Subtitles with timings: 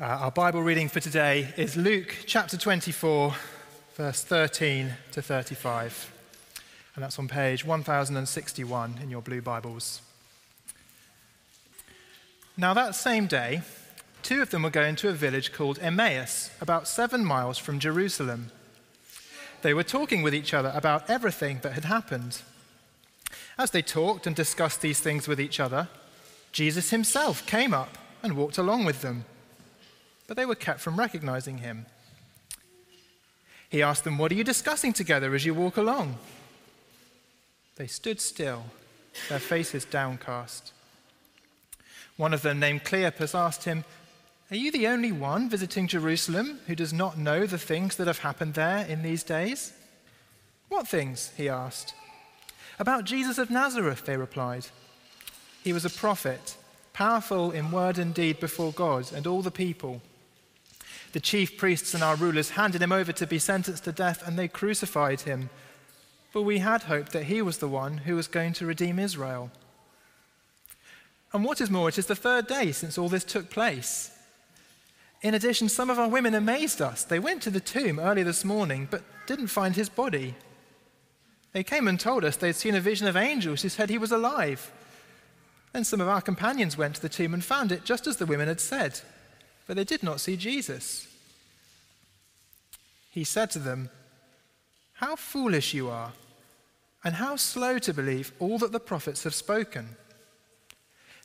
[0.00, 3.32] Uh, our Bible reading for today is Luke chapter 24,
[3.94, 6.12] verse 13 to 35.
[6.96, 10.02] And that's on page 1061 in your blue Bibles.
[12.56, 13.62] Now, that same day,
[14.24, 18.50] two of them were going to a village called Emmaus, about seven miles from Jerusalem.
[19.62, 22.42] They were talking with each other about everything that had happened.
[23.56, 25.86] As they talked and discussed these things with each other,
[26.50, 29.26] Jesus himself came up and walked along with them.
[30.26, 31.86] But they were kept from recognizing him.
[33.68, 36.18] He asked them, What are you discussing together as you walk along?
[37.76, 38.64] They stood still,
[39.28, 40.72] their faces downcast.
[42.16, 43.84] One of them, named Cleopas, asked him,
[44.50, 48.20] Are you the only one visiting Jerusalem who does not know the things that have
[48.20, 49.72] happened there in these days?
[50.68, 51.32] What things?
[51.36, 51.94] he asked.
[52.78, 54.66] About Jesus of Nazareth, they replied.
[55.62, 56.56] He was a prophet,
[56.92, 60.00] powerful in word and deed before God and all the people.
[61.14, 64.36] The chief priests and our rulers handed him over to be sentenced to death, and
[64.36, 65.48] they crucified him.
[66.32, 69.52] But we had hoped that he was the one who was going to redeem Israel.
[71.32, 74.10] And what is more, it is the third day since all this took place.
[75.22, 77.04] In addition, some of our women amazed us.
[77.04, 80.34] They went to the tomb early this morning, but didn't find his body.
[81.52, 84.10] They came and told us they'd seen a vision of angels who said he was
[84.10, 84.72] alive.
[85.72, 88.26] Then some of our companions went to the tomb and found it just as the
[88.26, 89.00] women had said,
[89.68, 91.06] but they did not see Jesus.
[93.14, 93.90] He said to them,
[94.94, 96.14] How foolish you are,
[97.04, 99.90] and how slow to believe all that the prophets have spoken.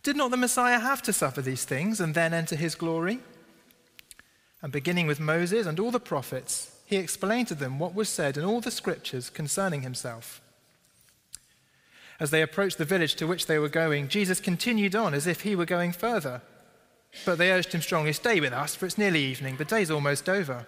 [0.03, 3.21] Did not the Messiah have to suffer these things and then enter his glory?
[4.61, 8.37] And beginning with Moses and all the prophets, he explained to them what was said
[8.37, 10.41] in all the scriptures concerning himself.
[12.19, 15.41] As they approached the village to which they were going, Jesus continued on as if
[15.41, 16.43] he were going further.
[17.25, 19.57] But they urged him strongly, Stay with us, for it's nearly evening.
[19.57, 20.67] The day's almost over.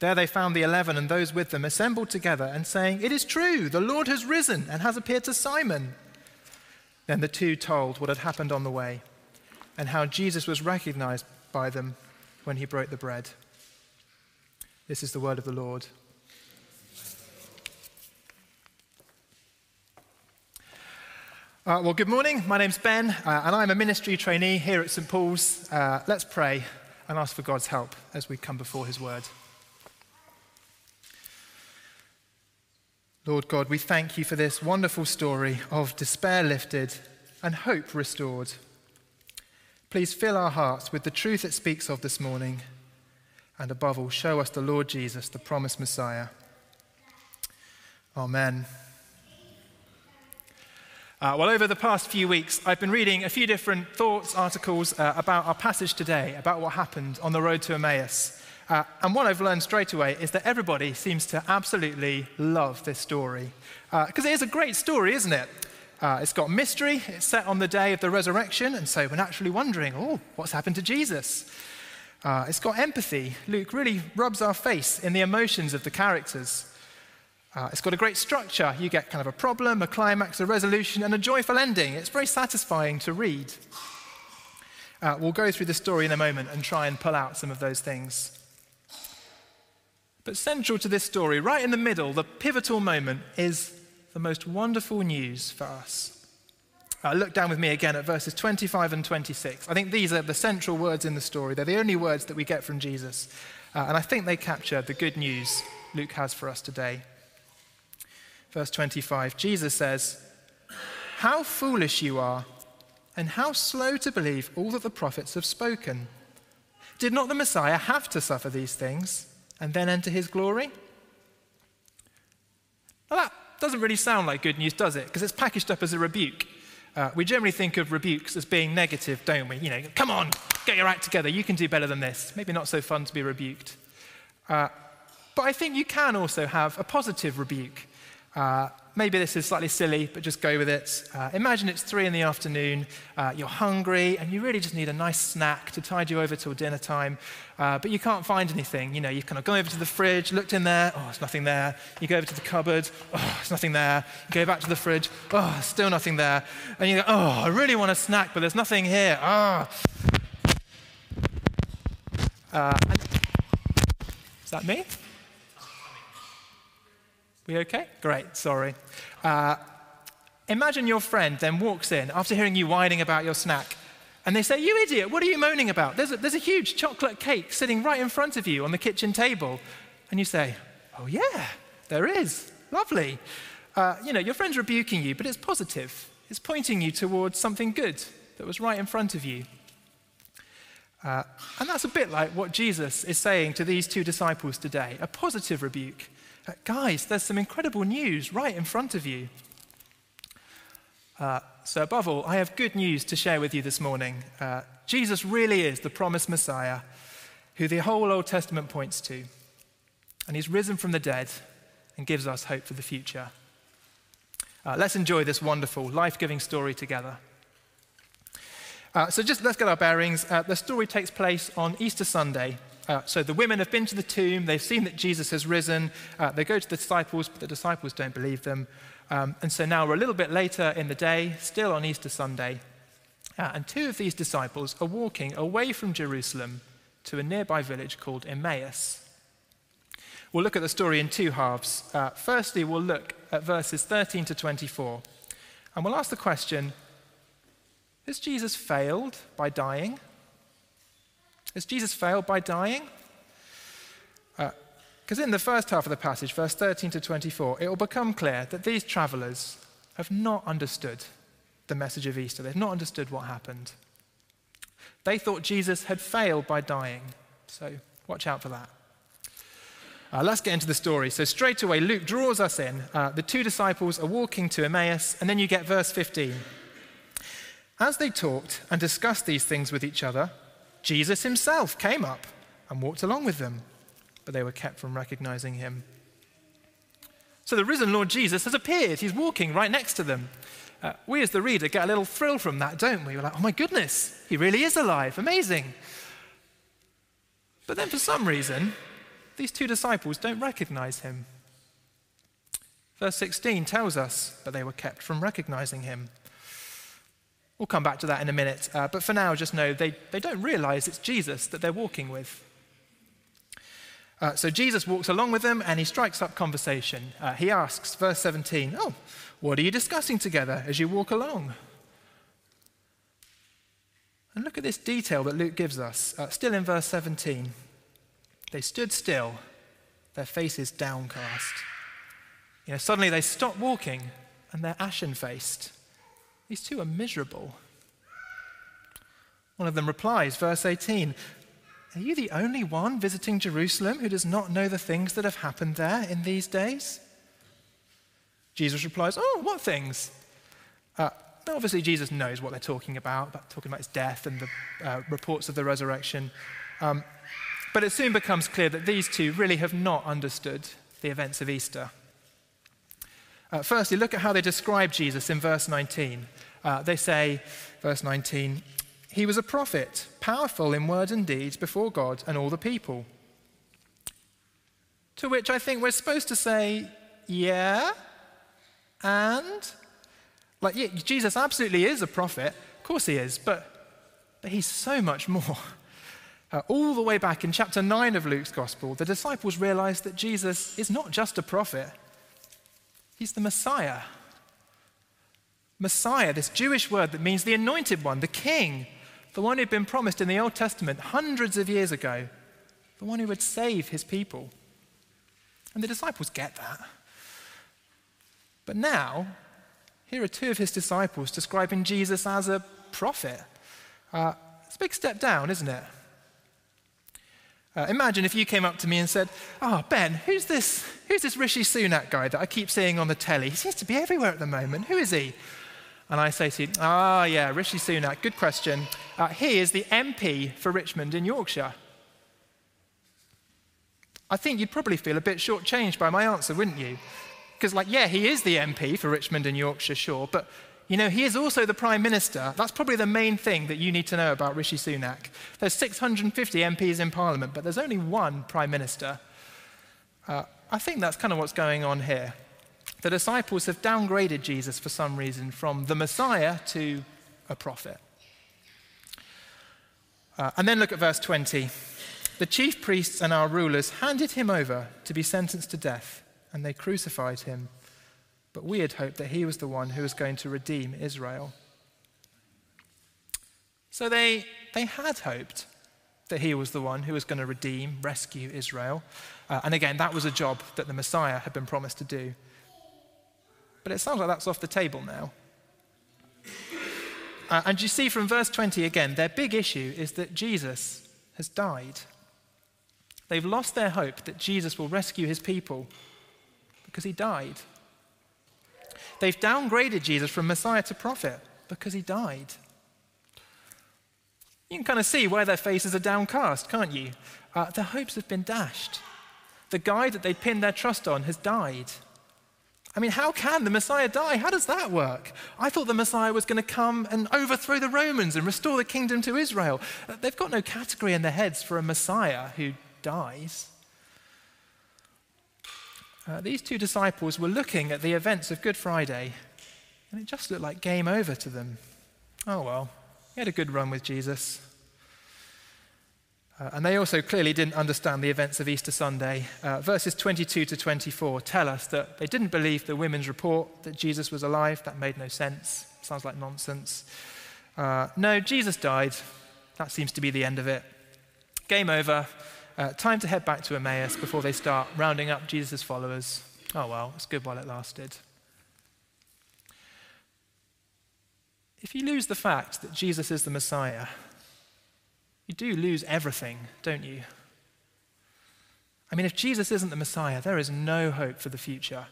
[0.00, 3.24] There they found the eleven and those with them assembled together and saying, It is
[3.24, 5.94] true, the Lord has risen and has appeared to Simon.
[7.06, 9.02] Then the two told what had happened on the way
[9.76, 11.96] and how Jesus was recognized by them
[12.44, 13.28] when he broke the bread.
[14.88, 15.86] This is the word of the Lord.
[21.66, 22.42] Uh, well, good morning.
[22.48, 25.06] My name's Ben, uh, and I'm a ministry trainee here at St.
[25.06, 25.70] Paul's.
[25.70, 26.64] Uh, let's pray
[27.06, 29.24] and ask for God's help as we come before His word.
[33.26, 36.94] Lord God, we thank you for this wonderful story of despair lifted
[37.42, 38.54] and hope restored.
[39.90, 42.62] Please fill our hearts with the truth it speaks of this morning,
[43.58, 46.28] and above all, show us the Lord Jesus, the promised Messiah.
[48.16, 48.64] Amen.
[51.20, 54.98] Uh, well, over the past few weeks, I've been reading a few different thoughts, articles
[54.98, 58.39] uh, about our passage today, about what happened on the road to Emmaus.
[58.70, 63.00] Uh, and what I've learned straight away is that everybody seems to absolutely love this
[63.00, 63.50] story.
[63.90, 65.48] Because uh, it is a great story, isn't it?
[66.00, 69.16] Uh, it's got mystery, it's set on the day of the resurrection, and so we're
[69.16, 71.50] naturally wondering, oh, what's happened to Jesus?
[72.22, 73.34] Uh, it's got empathy.
[73.48, 76.72] Luke really rubs our face in the emotions of the characters.
[77.56, 78.76] Uh, it's got a great structure.
[78.78, 81.94] You get kind of a problem, a climax, a resolution, and a joyful ending.
[81.94, 83.52] It's very satisfying to read.
[85.02, 87.50] Uh, we'll go through the story in a moment and try and pull out some
[87.50, 88.39] of those things.
[90.30, 93.74] But central to this story, right in the middle, the pivotal moment, is
[94.12, 96.24] the most wonderful news for us.
[97.02, 99.68] Uh, look down with me again at verses 25 and 26.
[99.68, 101.56] I think these are the central words in the story.
[101.56, 103.28] They're the only words that we get from Jesus.
[103.74, 105.64] Uh, and I think they capture the good news
[105.96, 107.02] Luke has for us today
[108.52, 110.24] verse 25, Jesus says,
[111.16, 112.44] How foolish you are,
[113.16, 116.06] and how slow to believe all that the prophets have spoken.
[117.00, 119.26] Did not the Messiah have to suffer these things
[119.60, 120.70] and then enter his glory?
[123.10, 125.06] Now that doesn't really sound like good news, does it?
[125.06, 126.46] Because it's packaged up as a rebuke.
[126.96, 129.56] Uh, we generally think of rebukes as being negative, don't we?
[129.58, 130.30] You know, come on,
[130.66, 132.32] get your act together, you can do better than this.
[132.34, 133.76] Maybe not so fun to be rebuked.
[134.48, 134.68] Uh,
[135.36, 137.86] but I think you can also have a positive rebuke.
[138.34, 141.08] Uh, maybe this is slightly silly, but just go with it.
[141.14, 144.88] Uh, imagine it's three in the afternoon, uh, you're hungry, and you really just need
[144.88, 147.18] a nice snack to tide you over till dinner time,
[147.58, 148.94] uh, but you can't find anything.
[148.94, 151.20] You know, you kind of go over to the fridge, looked in there, oh, there's
[151.20, 151.76] nothing there.
[152.00, 154.04] You go over to the cupboard, oh, there's nothing there.
[154.28, 156.44] You go back to the fridge, oh, still nothing there.
[156.78, 159.18] And you go, oh, I really want a snack, but there's nothing here.
[159.20, 159.68] Ah.
[162.52, 162.70] Oh.
[164.44, 164.84] is that me?
[167.50, 167.88] We okay?
[168.00, 168.76] Great, sorry.
[169.24, 169.56] Uh,
[170.46, 173.76] imagine your friend then walks in after hearing you whining about your snack,
[174.24, 175.96] and they say, You idiot, what are you moaning about?
[175.96, 178.78] There's a, there's a huge chocolate cake sitting right in front of you on the
[178.78, 179.58] kitchen table.
[180.12, 180.54] And you say,
[180.96, 181.48] Oh, yeah,
[181.88, 182.52] there is.
[182.70, 183.18] Lovely.
[183.74, 186.08] Uh, you know, your friend's rebuking you, but it's positive.
[186.28, 188.00] It's pointing you towards something good
[188.38, 189.42] that was right in front of you.
[191.02, 191.24] Uh,
[191.58, 195.08] and that's a bit like what Jesus is saying to these two disciples today a
[195.08, 196.10] positive rebuke.
[196.64, 199.28] Guys, there's some incredible news right in front of you.
[201.18, 204.24] Uh, so, above all, I have good news to share with you this morning.
[204.40, 206.80] Uh, Jesus really is the promised Messiah
[207.56, 209.24] who the whole Old Testament points to.
[210.26, 211.30] And he's risen from the dead
[211.98, 213.28] and gives us hope for the future.
[214.64, 217.18] Uh, let's enjoy this wonderful, life giving story together.
[218.94, 220.24] Uh, so, just let's get our bearings.
[220.30, 222.56] Uh, the story takes place on Easter Sunday,
[222.90, 225.92] uh, so the women have been to the tomb, they've seen that Jesus has risen,
[226.18, 228.66] uh, they go to the disciples, but the disciples don't believe them.
[229.10, 232.08] Um, and so now we're a little bit later in the day, still on Easter
[232.08, 232.58] Sunday,
[233.38, 236.62] uh, and two of these disciples are walking away from Jerusalem
[237.04, 239.08] to a nearby village called Emmaus.
[240.32, 241.88] We'll look at the story in two halves.
[241.94, 245.00] Uh, firstly, we'll look at verses 13 to 24,
[245.76, 246.72] and we'll ask the question
[248.06, 250.00] Has Jesus failed by dying?
[251.54, 252.82] Has Jesus failed by dying?
[254.36, 257.76] Because uh, in the first half of the passage, verse 13 to 24, it will
[257.76, 259.58] become clear that these travelers
[259.94, 261.04] have not understood
[261.66, 262.42] the message of Easter.
[262.42, 263.72] They've not understood what happened.
[265.04, 267.02] They thought Jesus had failed by dying.
[267.46, 267.74] So
[268.06, 268.68] watch out for that.
[270.12, 271.08] Uh, let's get into the story.
[271.08, 272.82] So, straight away, Luke draws us in.
[272.92, 276.34] Uh, the two disciples are walking to Emmaus, and then you get verse 15.
[277.78, 280.30] As they talked and discussed these things with each other,
[280.82, 282.26] Jesus himself came up
[282.68, 283.62] and walked along with them,
[284.24, 285.84] but they were kept from recognizing him.
[287.44, 289.00] So the risen Lord Jesus has appeared.
[289.00, 290.30] He's walking right next to them.
[290.82, 293.16] Uh, we, as the reader, get a little thrill from that, don't we?
[293.16, 295.18] We're like, oh my goodness, he really is alive.
[295.18, 295.74] Amazing.
[297.66, 298.72] But then, for some reason,
[299.36, 301.26] these two disciples don't recognize him.
[302.98, 306.08] Verse 16 tells us, but they were kept from recognizing him.
[307.60, 308.70] We'll come back to that in a minute.
[308.72, 312.08] Uh, but for now, just know they, they don't realize it's Jesus that they're walking
[312.08, 312.42] with.
[314.18, 317.12] Uh, so Jesus walks along with them and he strikes up conversation.
[317.20, 318.94] Uh, he asks, verse 17, Oh,
[319.40, 321.52] what are you discussing together as you walk along?
[324.34, 327.52] And look at this detail that Luke gives us, uh, still in verse 17.
[328.52, 329.34] They stood still,
[330.14, 331.52] their faces downcast.
[332.64, 334.00] You know, suddenly they stop walking
[334.50, 335.72] and they're ashen faced.
[336.50, 337.54] These two are miserable.
[339.56, 341.14] One of them replies, verse 18
[341.94, 345.36] Are you the only one visiting Jerusalem who does not know the things that have
[345.36, 346.98] happened there in these days?
[348.56, 350.10] Jesus replies, Oh, what things?
[350.98, 351.10] Uh,
[351.48, 354.48] obviously, Jesus knows what they're talking about, talking about his death and the
[354.84, 356.32] uh, reports of the resurrection.
[356.80, 357.04] Um,
[357.72, 360.68] but it soon becomes clear that these two really have not understood
[361.00, 361.90] the events of Easter.
[363.52, 366.26] Uh, firstly, look at how they describe Jesus in verse 19.
[366.62, 367.42] Uh, they say,
[367.80, 368.62] verse 19,
[369.10, 373.04] he was a prophet, powerful in word and deeds before God and all the people.
[375.16, 376.88] To which I think we're supposed to say,
[377.26, 377.90] yeah,
[379.02, 379.72] and?
[380.60, 382.54] Like, yeah, Jesus absolutely is a prophet.
[382.78, 383.88] Of course he is, but,
[384.42, 385.42] but he's so much more.
[386.52, 390.16] Uh, all the way back in chapter 9 of Luke's gospel, the disciples realized that
[390.16, 391.88] Jesus is not just a prophet,
[393.20, 394.00] He's the Messiah.
[395.78, 398.86] Messiah, this Jewish word that means the anointed one, the king,
[399.34, 402.28] the one who'd been promised in the Old Testament hundreds of years ago,
[402.98, 404.48] the one who would save his people.
[405.74, 406.80] And the disciples get that.
[408.64, 409.26] But now,
[410.06, 413.42] here are two of his disciples describing Jesus as a prophet.
[414.14, 414.32] Uh,
[414.66, 415.84] it's a big step down, isn't it?
[417.76, 419.28] Uh, imagine if you came up to me and said,
[419.62, 423.14] Oh, Ben, who's this, who's this Rishi Sunak guy that I keep seeing on the
[423.14, 423.50] telly?
[423.50, 424.86] He seems to be everywhere at the moment.
[424.86, 425.34] Who is he?
[426.08, 428.88] And I say to you, Ah, yeah, Rishi Sunak, good question.
[429.16, 431.74] Uh, he is the MP for Richmond in Yorkshire.
[434.28, 436.98] I think you'd probably feel a bit shortchanged by my answer, wouldn't you?
[437.56, 440.48] Because, like, yeah, he is the MP for Richmond and Yorkshire, sure, but
[440.90, 442.52] you know, he is also the Prime Minister.
[442.56, 445.28] That's probably the main thing that you need to know about Rishi Sunak.
[445.60, 449.20] There's 650 MPs in Parliament, but there's only one Prime Minister.
[450.26, 450.42] Uh,
[450.72, 452.34] I think that's kind of what's going on here.
[453.02, 457.04] The disciples have downgraded Jesus for some reason from the Messiah to
[457.48, 457.98] a prophet.
[460.36, 461.68] Uh, and then look at verse 20.
[462.40, 466.66] The chief priests and our rulers handed him over to be sentenced to death, and
[466.66, 467.68] they crucified him.
[468.52, 471.52] But we had hoped that he was the one who was going to redeem Israel.
[473.90, 475.66] So they, they had hoped
[476.28, 479.02] that he was the one who was going to redeem, rescue Israel.
[479.48, 482.34] Uh, and again, that was a job that the Messiah had been promised to do.
[483.82, 485.32] But it sounds like that's off the table now.
[487.50, 491.48] Uh, and you see from verse 20 again, their big issue is that Jesus has
[491.48, 492.00] died.
[493.28, 495.88] They've lost their hope that Jesus will rescue his people
[496.84, 497.60] because he died.
[499.20, 502.54] They've downgraded Jesus from Messiah to prophet because he died.
[504.70, 507.10] You can kind of see why their faces are downcast, can't you?
[507.54, 509.00] Uh, their hopes have been dashed.
[509.70, 511.92] The guy that they pinned their trust on has died.
[512.96, 514.36] I mean, how can the Messiah die?
[514.36, 515.32] How does that work?
[515.58, 518.84] I thought the Messiah was going to come and overthrow the Romans and restore the
[518.84, 519.80] kingdom to Israel.
[520.08, 522.72] Uh, they've got no category in their heads for a Messiah who
[523.02, 523.68] dies.
[526.30, 529.32] Uh, these two disciples were looking at the events of Good Friday,
[530.12, 531.78] and it just looked like game over to them.
[532.46, 532.88] Oh well,
[533.34, 534.64] he had a good run with Jesus.
[536.60, 539.46] Uh, and they also clearly didn't understand the events of Easter Sunday.
[539.64, 543.96] Uh, verses 22 to 24 tell us that they didn't believe the women's report that
[543.96, 544.84] Jesus was alive.
[544.84, 545.86] That made no sense.
[546.02, 547.06] Sounds like nonsense.
[547.76, 549.16] Uh, no, Jesus died.
[549.78, 550.84] That seems to be the end of it.
[551.66, 552.28] Game over.
[552.80, 556.42] Uh, time to head back to Emmaus before they start rounding up Jesus' followers.
[556.74, 558.16] Oh well, it's good while it lasted.
[561.82, 564.06] If you lose the fact that Jesus is the Messiah,
[565.46, 567.20] you do lose everything, don't you?
[569.12, 572.06] I mean, if Jesus isn't the Messiah, there is no hope for the future,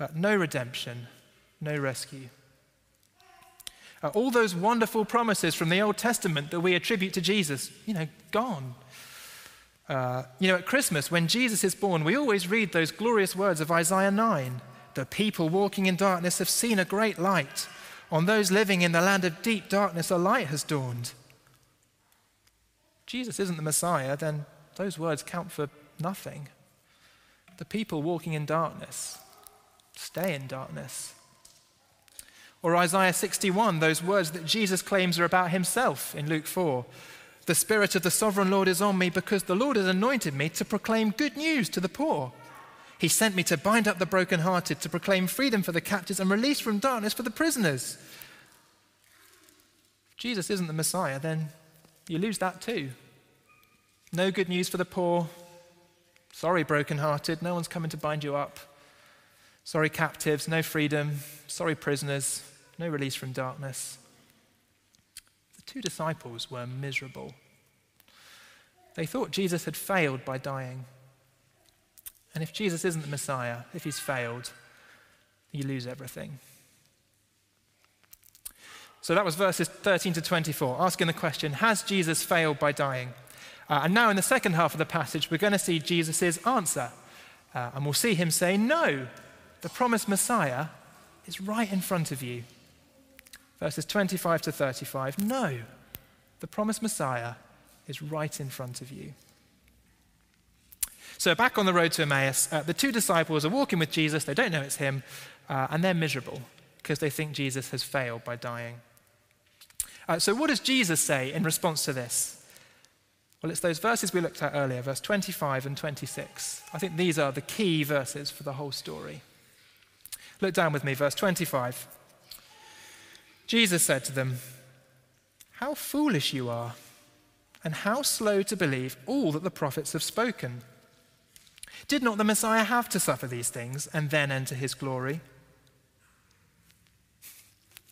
[0.00, 1.08] uh, no redemption,
[1.60, 2.30] no rescue.
[4.02, 7.92] Uh, all those wonderful promises from the Old Testament that we attribute to Jesus, you
[7.92, 8.76] know, gone.
[9.88, 13.60] Uh, you know, at Christmas, when Jesus is born, we always read those glorious words
[13.60, 14.60] of Isaiah 9
[14.94, 17.68] The people walking in darkness have seen a great light.
[18.10, 21.12] On those living in the land of deep darkness, a light has dawned.
[23.06, 25.68] Jesus isn't the Messiah, then those words count for
[26.00, 26.48] nothing.
[27.58, 29.18] The people walking in darkness
[29.94, 31.14] stay in darkness.
[32.62, 36.84] Or Isaiah 61, those words that Jesus claims are about himself in Luke 4.
[37.46, 40.48] The Spirit of the sovereign Lord is on me because the Lord has anointed me
[40.50, 42.32] to proclaim good news to the poor.
[42.98, 46.28] He sent me to bind up the brokenhearted, to proclaim freedom for the captives and
[46.28, 47.98] release from darkness for the prisoners.
[50.10, 51.50] If Jesus isn't the Messiah, then
[52.08, 52.90] you lose that too.
[54.12, 55.28] No good news for the poor.
[56.32, 58.58] Sorry, brokenhearted, no one's coming to bind you up.
[59.62, 61.18] Sorry, captives, no freedom.
[61.46, 62.42] Sorry, prisoners,
[62.78, 63.98] no release from darkness
[65.66, 67.34] two disciples were miserable.
[68.94, 70.86] They thought Jesus had failed by dying.
[72.34, 74.52] And if Jesus isn't the Messiah, if he's failed,
[75.52, 76.38] you lose everything.
[79.00, 83.10] So that was verses 13 to 24, asking the question Has Jesus failed by dying?
[83.68, 86.38] Uh, and now, in the second half of the passage, we're going to see Jesus'
[86.46, 86.90] answer.
[87.54, 89.06] Uh, and we'll see him say, No,
[89.60, 90.66] the promised Messiah
[91.26, 92.44] is right in front of you
[93.60, 95.18] verses 25 to 35.
[95.18, 95.58] No,
[96.40, 97.34] the promised Messiah
[97.86, 99.14] is right in front of you.
[101.18, 104.24] So, back on the road to Emmaus, uh, the two disciples are walking with Jesus.
[104.24, 105.02] They don't know it's him,
[105.48, 106.42] uh, and they're miserable
[106.78, 108.76] because they think Jesus has failed by dying.
[110.08, 112.44] Uh, so, what does Jesus say in response to this?
[113.42, 116.62] Well, it's those verses we looked at earlier, verse 25 and 26.
[116.72, 119.22] I think these are the key verses for the whole story.
[120.40, 121.86] Look down with me, verse 25.
[123.46, 124.38] Jesus said to them,
[125.52, 126.74] How foolish you are,
[127.62, 130.62] and how slow to believe all that the prophets have spoken.
[131.88, 135.20] Did not the Messiah have to suffer these things and then enter his glory?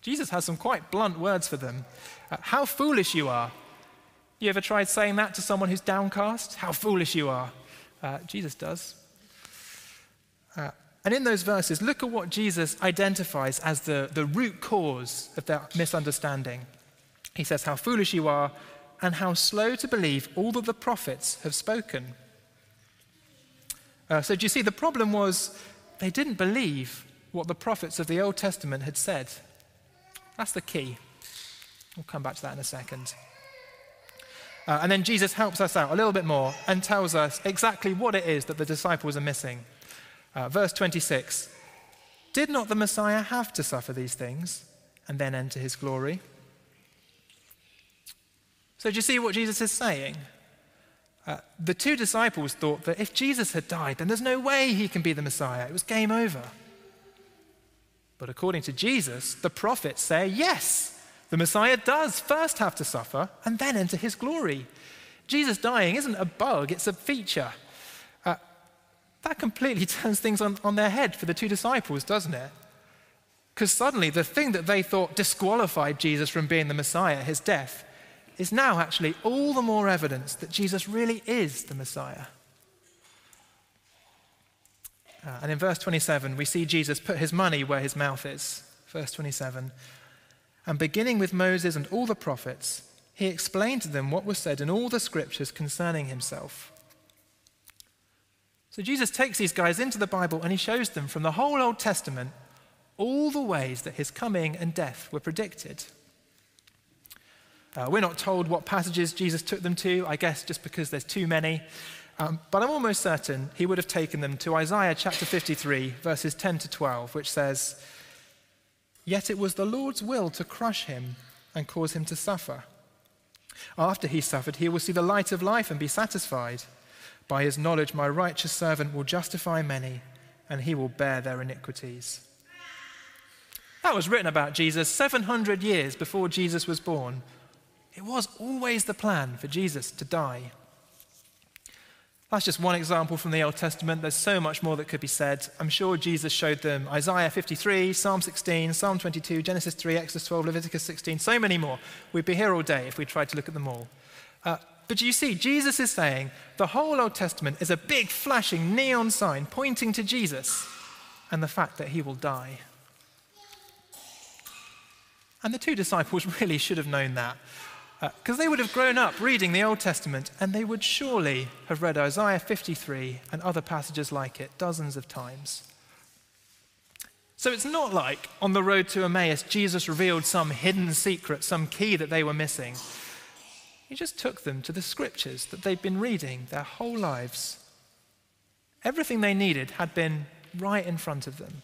[0.00, 1.86] Jesus has some quite blunt words for them.
[2.30, 3.50] Uh, how foolish you are.
[4.38, 6.56] You ever tried saying that to someone who's downcast?
[6.56, 7.50] How foolish you are.
[8.02, 8.96] Uh, Jesus does.
[10.56, 10.70] Uh,
[11.04, 15.44] and in those verses, look at what Jesus identifies as the, the root cause of
[15.46, 16.62] that misunderstanding.
[17.34, 18.50] He says, How foolish you are,
[19.02, 22.14] and how slow to believe all that the prophets have spoken.
[24.08, 25.58] Uh, so, do you see, the problem was
[25.98, 29.28] they didn't believe what the prophets of the Old Testament had said.
[30.38, 30.96] That's the key.
[31.96, 33.14] We'll come back to that in a second.
[34.66, 37.92] Uh, and then Jesus helps us out a little bit more and tells us exactly
[37.92, 39.64] what it is that the disciples are missing.
[40.34, 41.48] Uh, verse 26
[42.32, 44.64] Did not the Messiah have to suffer these things
[45.08, 46.20] and then enter his glory?
[48.78, 50.16] So, do you see what Jesus is saying?
[51.26, 54.88] Uh, the two disciples thought that if Jesus had died, then there's no way he
[54.88, 55.66] can be the Messiah.
[55.66, 56.42] It was game over.
[58.18, 63.30] But according to Jesus, the prophets say yes, the Messiah does first have to suffer
[63.44, 64.66] and then enter his glory.
[65.26, 67.52] Jesus dying isn't a bug, it's a feature.
[69.24, 72.50] That completely turns things on, on their head for the two disciples, doesn't it?
[73.54, 77.84] Because suddenly the thing that they thought disqualified Jesus from being the Messiah, his death,
[78.36, 82.26] is now actually all the more evidence that Jesus really is the Messiah.
[85.24, 88.64] Uh, and in verse 27, we see Jesus put his money where his mouth is.
[88.88, 89.70] Verse 27.
[90.66, 92.82] And beginning with Moses and all the prophets,
[93.14, 96.72] he explained to them what was said in all the scriptures concerning himself.
[98.74, 101.62] So Jesus takes these guys into the Bible and he shows them from the whole
[101.62, 102.32] Old Testament
[102.96, 105.84] all the ways that his coming and death were predicted.
[107.76, 111.04] Uh, we're not told what passages Jesus took them to, I guess just because there's
[111.04, 111.62] too many.
[112.18, 116.34] Um, but I'm almost certain he would have taken them to Isaiah chapter 53, verses
[116.34, 117.80] 10 to 12, which says,
[119.04, 121.14] Yet it was the Lord's will to crush him
[121.54, 122.64] and cause him to suffer.
[123.78, 126.64] After he suffered, he will see the light of life and be satisfied.
[127.28, 130.02] By his knowledge, my righteous servant will justify many,
[130.48, 132.20] and he will bear their iniquities.
[133.82, 137.22] That was written about Jesus 700 years before Jesus was born,
[137.94, 140.52] it was always the plan for Jesus to die.
[142.30, 144.02] That's just one example from the Old Testament.
[144.02, 145.46] There's so much more that could be said.
[145.60, 150.46] I'm sure Jesus showed them Isaiah 53, Psalm 16, Psalm 22, Genesis 3, Exodus 12,
[150.46, 151.78] Leviticus 16, so many more.
[152.12, 153.86] We'd be here all day if we tried to look at them all.
[154.44, 154.56] Uh,
[154.88, 159.10] but you see, Jesus is saying the whole Old Testament is a big flashing neon
[159.10, 160.66] sign pointing to Jesus
[161.30, 162.58] and the fact that he will die.
[165.42, 167.36] And the two disciples really should have known that
[168.00, 171.48] because uh, they would have grown up reading the Old Testament and they would surely
[171.66, 175.62] have read Isaiah 53 and other passages like it dozens of times.
[177.36, 181.66] So it's not like on the road to Emmaus, Jesus revealed some hidden secret, some
[181.66, 182.74] key that they were missing.
[183.88, 187.58] He just took them to the scriptures that they'd been reading their whole lives.
[188.82, 190.26] Everything they needed had been
[190.58, 191.62] right in front of them.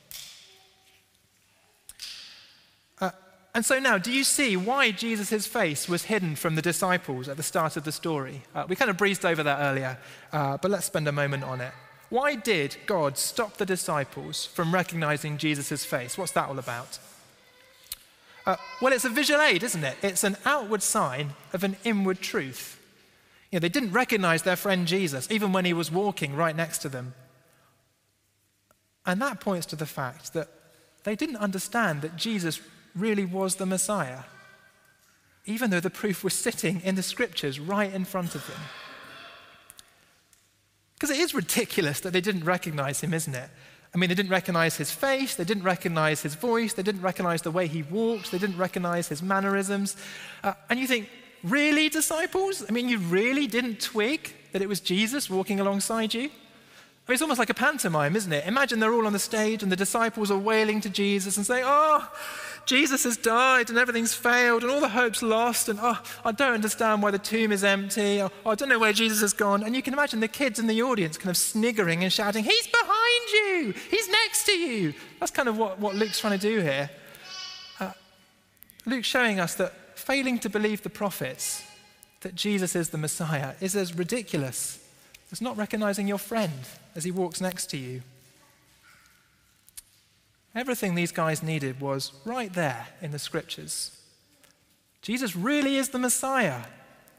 [3.53, 7.37] And so now, do you see why Jesus' face was hidden from the disciples at
[7.37, 8.43] the start of the story?
[8.55, 9.99] Uh, we kind of breezed over that earlier,
[10.33, 11.73] uh, but let's spend a moment on it.
[12.11, 16.17] Why did God stop the disciples from recognizing Jesus' face?
[16.17, 16.99] What's that all about?
[18.51, 19.97] Uh, well, it's a visual aid, isn't it?
[20.03, 22.81] It's an outward sign of an inward truth.
[23.53, 26.79] You know, they didn't recognize their friend Jesus, even when he was walking right next
[26.79, 27.15] to them.
[29.07, 30.49] And that points to the fact that
[31.05, 32.61] they didn't understand that Jesus
[32.97, 34.25] really was the Messiah,
[35.47, 38.61] even though the proof was sitting in the scriptures right in front of them.
[40.95, 43.49] Because it is ridiculous that they didn't recognize him, isn't it?
[43.93, 47.43] I mean, they didn't recognize his face, they didn't recognize his voice, they didn't recognize
[47.43, 49.97] the way he walked, they didn't recognize his mannerisms.
[50.45, 51.09] Uh, and you think,
[51.43, 52.65] really, disciples?
[52.69, 56.23] I mean, you really didn't twig that it was Jesus walking alongside you?
[56.23, 58.47] I mean, it's almost like a pantomime, isn't it?
[58.47, 61.65] Imagine they're all on the stage and the disciples are wailing to Jesus and saying,
[61.67, 62.09] Oh,
[62.67, 66.53] Jesus has died and everything's failed and all the hope's lost and oh, I don't
[66.53, 68.21] understand why the tomb is empty.
[68.21, 69.63] Or, oh, I don't know where Jesus has gone.
[69.65, 72.67] And you can imagine the kids in the audience kind of sniggering and shouting, He's
[72.67, 73.75] behind you!
[73.91, 74.95] He's next to you!
[75.19, 76.91] That's kind of what, what Luke's trying to do here.
[77.81, 77.93] Uh,
[78.87, 81.65] Luke's showing us that failing to believe the prophets,
[82.21, 84.79] that Jesus is the Messiah, is as ridiculous
[85.33, 86.53] as not recognizing your friend
[86.95, 88.03] as he walks next to you.
[90.55, 93.97] Everything these guys needed was right there in the scriptures.
[95.03, 96.63] Jesus really is the Messiah.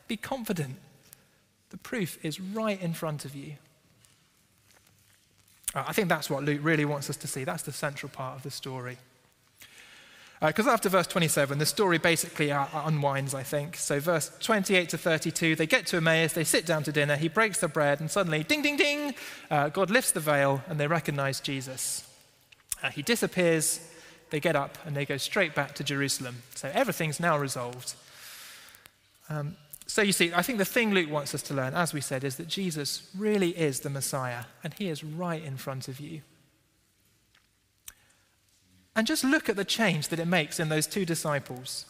[0.08, 0.76] Be confident.
[1.70, 3.54] The proof is right in front of you.
[5.74, 7.46] Uh, I think that's what Luke really wants us to see.
[7.46, 8.98] That's the central part of the story.
[10.42, 13.78] Because uh, after verse 27, the story basically uh, unwinds, I think.
[13.78, 17.30] So, verse 28 to 32, they get to Emmaus, they sit down to dinner, he
[17.30, 19.14] breaks the bread, and suddenly, ding, ding, ding,
[19.52, 22.11] uh, God lifts the veil, and they recognize Jesus.
[22.82, 23.80] Uh, he disappears,
[24.30, 26.44] they get up, and they go straight back to Jerusalem.
[26.56, 27.94] So everything's now resolved.
[29.30, 29.56] Um,
[29.88, 32.24] so you see, I think the thing Luke wants us to learn, as we said,
[32.24, 36.22] is that Jesus really is the Messiah, and he is right in front of you.
[38.96, 41.86] And just look at the change that it makes in those two disciples.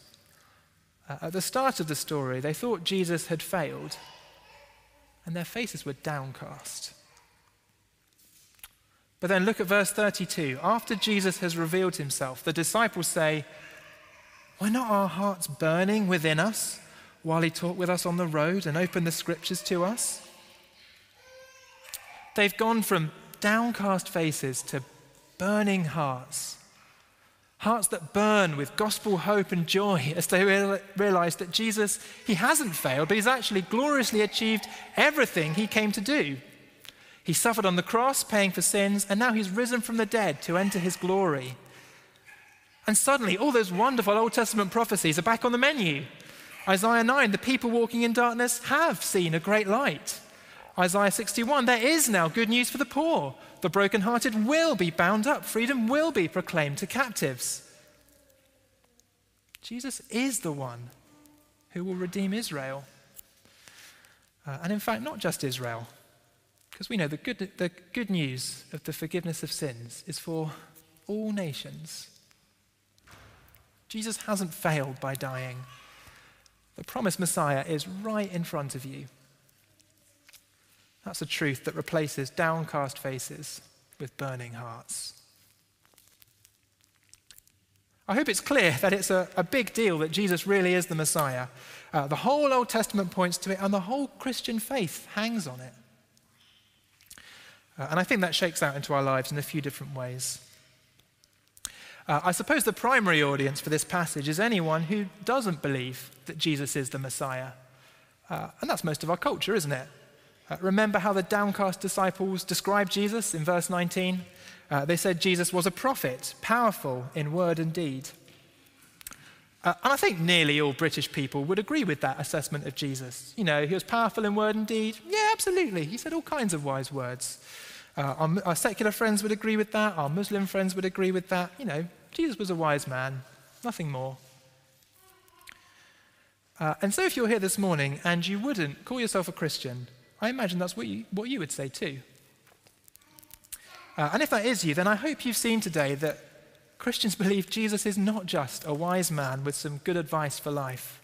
[1.10, 3.98] Uh, at the start of the story, they thought Jesus had failed,
[5.26, 6.94] and their faces were downcast.
[9.22, 10.60] But then look at verse 32.
[10.62, 13.46] After Jesus has revealed himself, the disciples say,
[14.60, 16.80] Were not our hearts burning within us
[17.22, 20.28] while he talked with us on the road and opened the scriptures to us?
[22.36, 24.84] They've gone from downcast faces to
[25.38, 26.58] burning hearts.
[27.60, 30.44] Hearts that burn with gospel hope and joy as they
[30.98, 34.66] realize that Jesus, he hasn't failed, but he's actually gloriously achieved
[34.98, 36.38] everything he came to do.
[37.24, 40.42] He suffered on the cross, paying for sins, and now he's risen from the dead
[40.44, 41.56] to enter his glory.
[42.88, 46.04] And suddenly, all those wonderful Old Testament prophecies are back on the menu.
[46.68, 50.20] Isaiah 9, the people walking in darkness have seen a great light.
[50.78, 53.36] Isaiah 61, there is now good news for the poor.
[53.62, 57.68] The brokenhearted will be bound up, freedom will be proclaimed to captives.
[59.62, 60.90] Jesus is the one
[61.72, 62.84] who will redeem Israel.
[64.46, 65.88] Uh, and in fact, not just Israel.
[66.82, 70.50] Because we know the good, the good news of the forgiveness of sins is for
[71.06, 72.10] all nations.
[73.88, 75.58] Jesus hasn't failed by dying.
[76.78, 79.06] The promised Messiah is right in front of you.
[81.06, 83.62] That's a truth that replaces downcast faces
[84.00, 85.22] with burning hearts.
[88.08, 90.96] I hope it's clear that it's a, a big deal that Jesus really is the
[90.96, 91.46] Messiah.
[91.94, 95.62] Uh, the whole Old Testament points to it, and the whole Christian faith hangs on
[95.62, 95.74] it.
[97.82, 100.40] Uh, and I think that shakes out into our lives in a few different ways.
[102.08, 106.38] Uh, I suppose the primary audience for this passage is anyone who doesn't believe that
[106.38, 107.54] Jesus is the Messiah.
[108.30, 109.88] Uh, and that's most of our culture, isn't it?
[110.48, 114.22] Uh, remember how the downcast disciples described Jesus in verse 19?
[114.70, 118.10] Uh, they said Jesus was a prophet, powerful in word and deed.
[119.64, 123.34] Uh, and I think nearly all British people would agree with that assessment of Jesus.
[123.36, 125.00] You know, he was powerful in word and deed.
[125.08, 125.86] Yeah, absolutely.
[125.86, 127.40] He said all kinds of wise words.
[127.98, 129.98] Uh, our, our, secular friends would agree with that.
[129.98, 131.52] Our Muslim friends would agree with that.
[131.60, 133.24] You know, Jesus was a wise man,
[133.64, 134.18] nothing more.
[136.60, 139.88] Uh, and so, if you're here this morning and you wouldn't call yourself a Christian,
[140.22, 142.00] I imagine that's what you, what you would say too.
[143.98, 146.20] Uh, and if that is you, then I hope you've seen today that
[146.78, 151.02] Christians believe Jesus is not just a wise man with some good advice for life.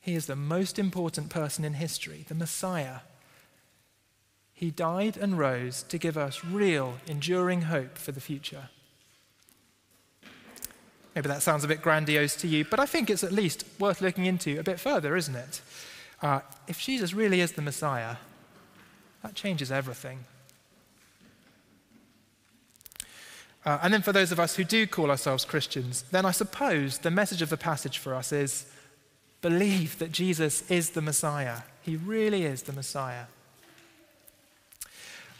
[0.00, 3.00] He is the most important person in history, the Messiah
[4.60, 8.68] he died and rose to give us real, enduring hope for the future.
[11.14, 14.02] Maybe that sounds a bit grandiose to you, but I think it's at least worth
[14.02, 15.62] looking into a bit further, isn't it?
[16.20, 18.16] Uh, if Jesus really is the Messiah,
[19.22, 20.26] that changes everything.
[23.64, 26.98] Uh, and then for those of us who do call ourselves Christians, then I suppose
[26.98, 28.66] the message of the passage for us is
[29.40, 31.62] believe that Jesus is the Messiah.
[31.80, 33.24] He really is the Messiah.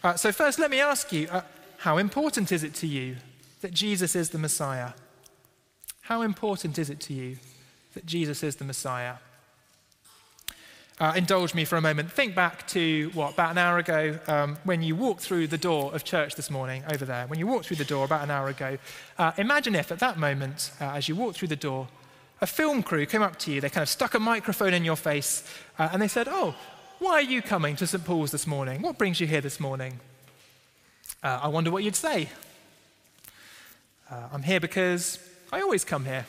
[0.03, 1.43] Uh, so, first, let me ask you uh,
[1.79, 3.17] how important is it to you
[3.61, 4.93] that Jesus is the Messiah?
[6.03, 7.37] How important is it to you
[7.93, 9.17] that Jesus is the Messiah?
[10.99, 12.11] Uh, indulge me for a moment.
[12.11, 15.95] Think back to what, about an hour ago, um, when you walked through the door
[15.95, 17.27] of church this morning, over there.
[17.27, 18.79] When you walked through the door about an hour ago,
[19.19, 21.89] uh, imagine if at that moment, uh, as you walked through the door,
[22.41, 24.97] a film crew came up to you, they kind of stuck a microphone in your
[24.97, 25.45] face,
[25.79, 26.55] uh, and they said, Oh,
[27.01, 28.05] why are you coming to St.
[28.05, 28.83] Paul's this morning?
[28.83, 30.01] What brings you here this morning?
[31.23, 32.29] Uh, I wonder what you'd say.
[34.11, 35.19] Uh, I'm here because
[35.51, 36.27] I always come here.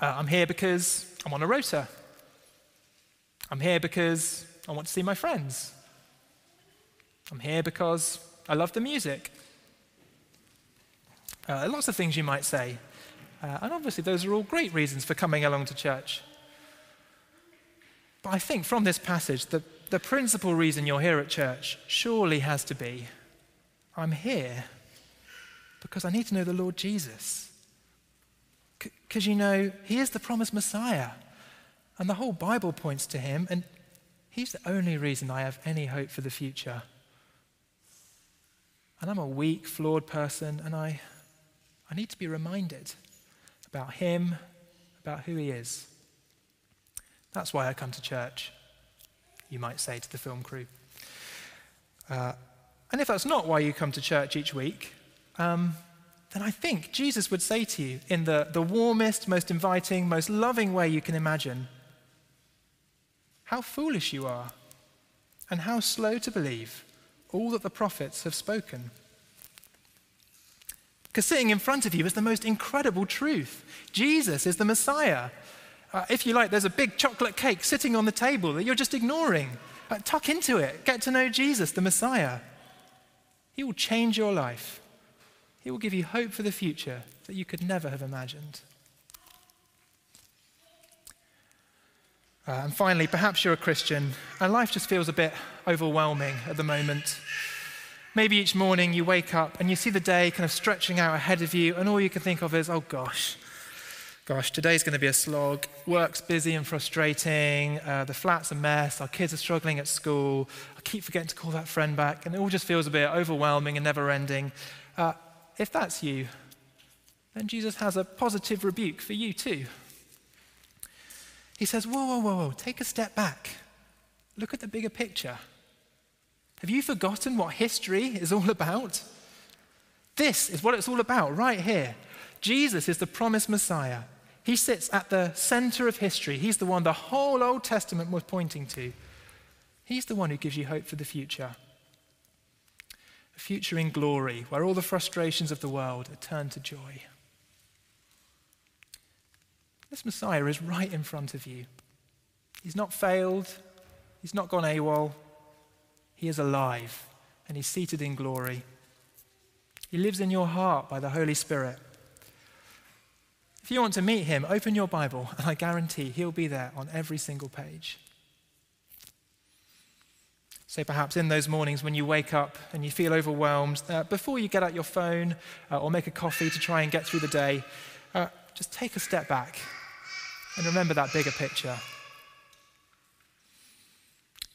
[0.00, 1.86] Uh, I'm here because I'm on a rota.
[3.50, 5.74] I'm here because I want to see my friends.
[7.30, 9.30] I'm here because I love the music.
[11.46, 12.78] Uh, lots of things you might say.
[13.42, 16.22] Uh, and obviously, those are all great reasons for coming along to church.
[18.22, 22.40] But I think from this passage, the, the principal reason you're here at church surely
[22.40, 23.06] has to be
[23.96, 24.64] I'm here
[25.82, 27.50] because I need to know the Lord Jesus.
[28.78, 31.10] Because you know, He is the promised Messiah,
[31.98, 33.64] and the whole Bible points to Him, and
[34.30, 36.82] He's the only reason I have any hope for the future.
[39.00, 41.00] And I'm a weak, flawed person, and I,
[41.90, 42.92] I need to be reminded
[43.66, 44.36] about Him,
[45.02, 45.86] about who He is.
[47.32, 48.52] That's why I come to church,
[49.48, 50.66] you might say to the film crew.
[52.08, 52.32] Uh,
[52.92, 54.92] and if that's not why you come to church each week,
[55.38, 55.74] um,
[56.32, 60.28] then I think Jesus would say to you, in the, the warmest, most inviting, most
[60.28, 61.68] loving way you can imagine,
[63.44, 64.50] how foolish you are,
[65.50, 66.84] and how slow to believe
[67.32, 68.90] all that the prophets have spoken.
[71.04, 73.64] Because sitting in front of you is the most incredible truth.
[73.92, 75.30] Jesus is the Messiah.
[75.92, 78.74] Uh, if you like, there's a big chocolate cake sitting on the table that you're
[78.74, 79.50] just ignoring.
[79.90, 80.84] Uh, tuck into it.
[80.84, 82.40] Get to know Jesus, the Messiah.
[83.54, 84.80] He will change your life.
[85.60, 88.60] He will give you hope for the future that you could never have imagined.
[92.46, 95.32] Uh, and finally, perhaps you're a Christian and life just feels a bit
[95.66, 97.20] overwhelming at the moment.
[98.14, 101.14] Maybe each morning you wake up and you see the day kind of stretching out
[101.14, 103.36] ahead of you, and all you can think of is, oh gosh,
[104.30, 105.66] gosh, today's going to be a slog.
[105.88, 107.80] Work's busy and frustrating.
[107.80, 109.00] Uh, the flat's a mess.
[109.00, 110.48] Our kids are struggling at school.
[110.78, 113.10] I keep forgetting to call that friend back, and it all just feels a bit
[113.10, 114.52] overwhelming and never ending.
[114.96, 115.14] Uh,
[115.58, 116.28] if that's you,
[117.34, 119.64] then Jesus has a positive rebuke for you too.
[121.58, 123.50] He says, Whoa, whoa, whoa, whoa, take a step back.
[124.36, 125.38] Look at the bigger picture.
[126.60, 129.02] Have you forgotten what history is all about?
[130.14, 131.96] This is what it's all about right here.
[132.40, 134.02] Jesus is the promised Messiah.
[134.42, 136.38] He sits at the center of history.
[136.38, 138.92] He's the one the whole Old Testament was pointing to.
[139.84, 141.56] He's the one who gives you hope for the future.
[143.36, 147.02] A future in glory where all the frustrations of the world are turned to joy.
[149.90, 151.66] This Messiah is right in front of you.
[152.62, 153.48] He's not failed,
[154.22, 155.12] he's not gone AWOL.
[156.14, 157.08] He is alive
[157.48, 158.62] and he's seated in glory.
[159.90, 161.78] He lives in your heart by the Holy Spirit.
[163.62, 166.72] If you want to meet him, open your Bible, and I guarantee he'll be there
[166.76, 167.98] on every single page.
[170.66, 174.38] So perhaps in those mornings when you wake up and you feel overwhelmed, uh, before
[174.38, 175.34] you get out your phone
[175.70, 177.64] uh, or make a coffee to try and get through the day,
[178.14, 179.58] uh, just take a step back
[180.56, 181.76] and remember that bigger picture.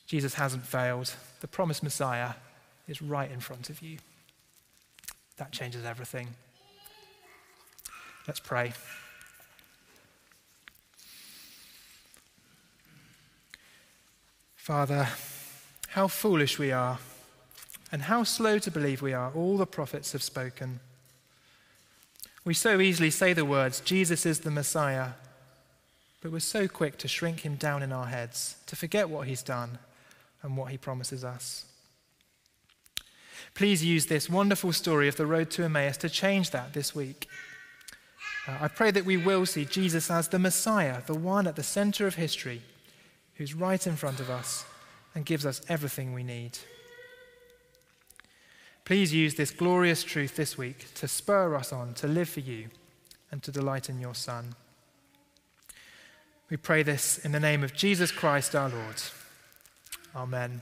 [0.08, 1.14] Jesus hasn't failed.
[1.42, 2.36] The promised Messiah
[2.88, 3.98] is right in front of you.
[5.38, 6.30] That changes everything.
[8.28, 8.74] Let's pray.
[14.56, 15.10] Father,
[15.90, 16.98] how foolish we are,
[17.92, 19.32] and how slow to believe we are.
[19.36, 20.80] All the prophets have spoken.
[22.44, 25.10] We so easily say the words, Jesus is the Messiah,
[26.22, 29.44] but we're so quick to shrink him down in our heads, to forget what he's
[29.44, 29.78] done
[30.42, 31.66] and what he promises us.
[33.54, 37.28] Please use this wonderful story of the road to Emmaus to change that this week.
[38.48, 41.64] Uh, I pray that we will see Jesus as the Messiah, the one at the
[41.64, 42.62] center of history,
[43.36, 44.66] who's right in front of us
[45.14, 46.58] and gives us everything we need.
[48.84, 52.70] Please use this glorious truth this week to spur us on to live for you
[53.32, 54.54] and to delight in your Son.
[56.50, 59.02] We pray this in the name of Jesus Christ our Lord.
[60.16, 60.62] Amen.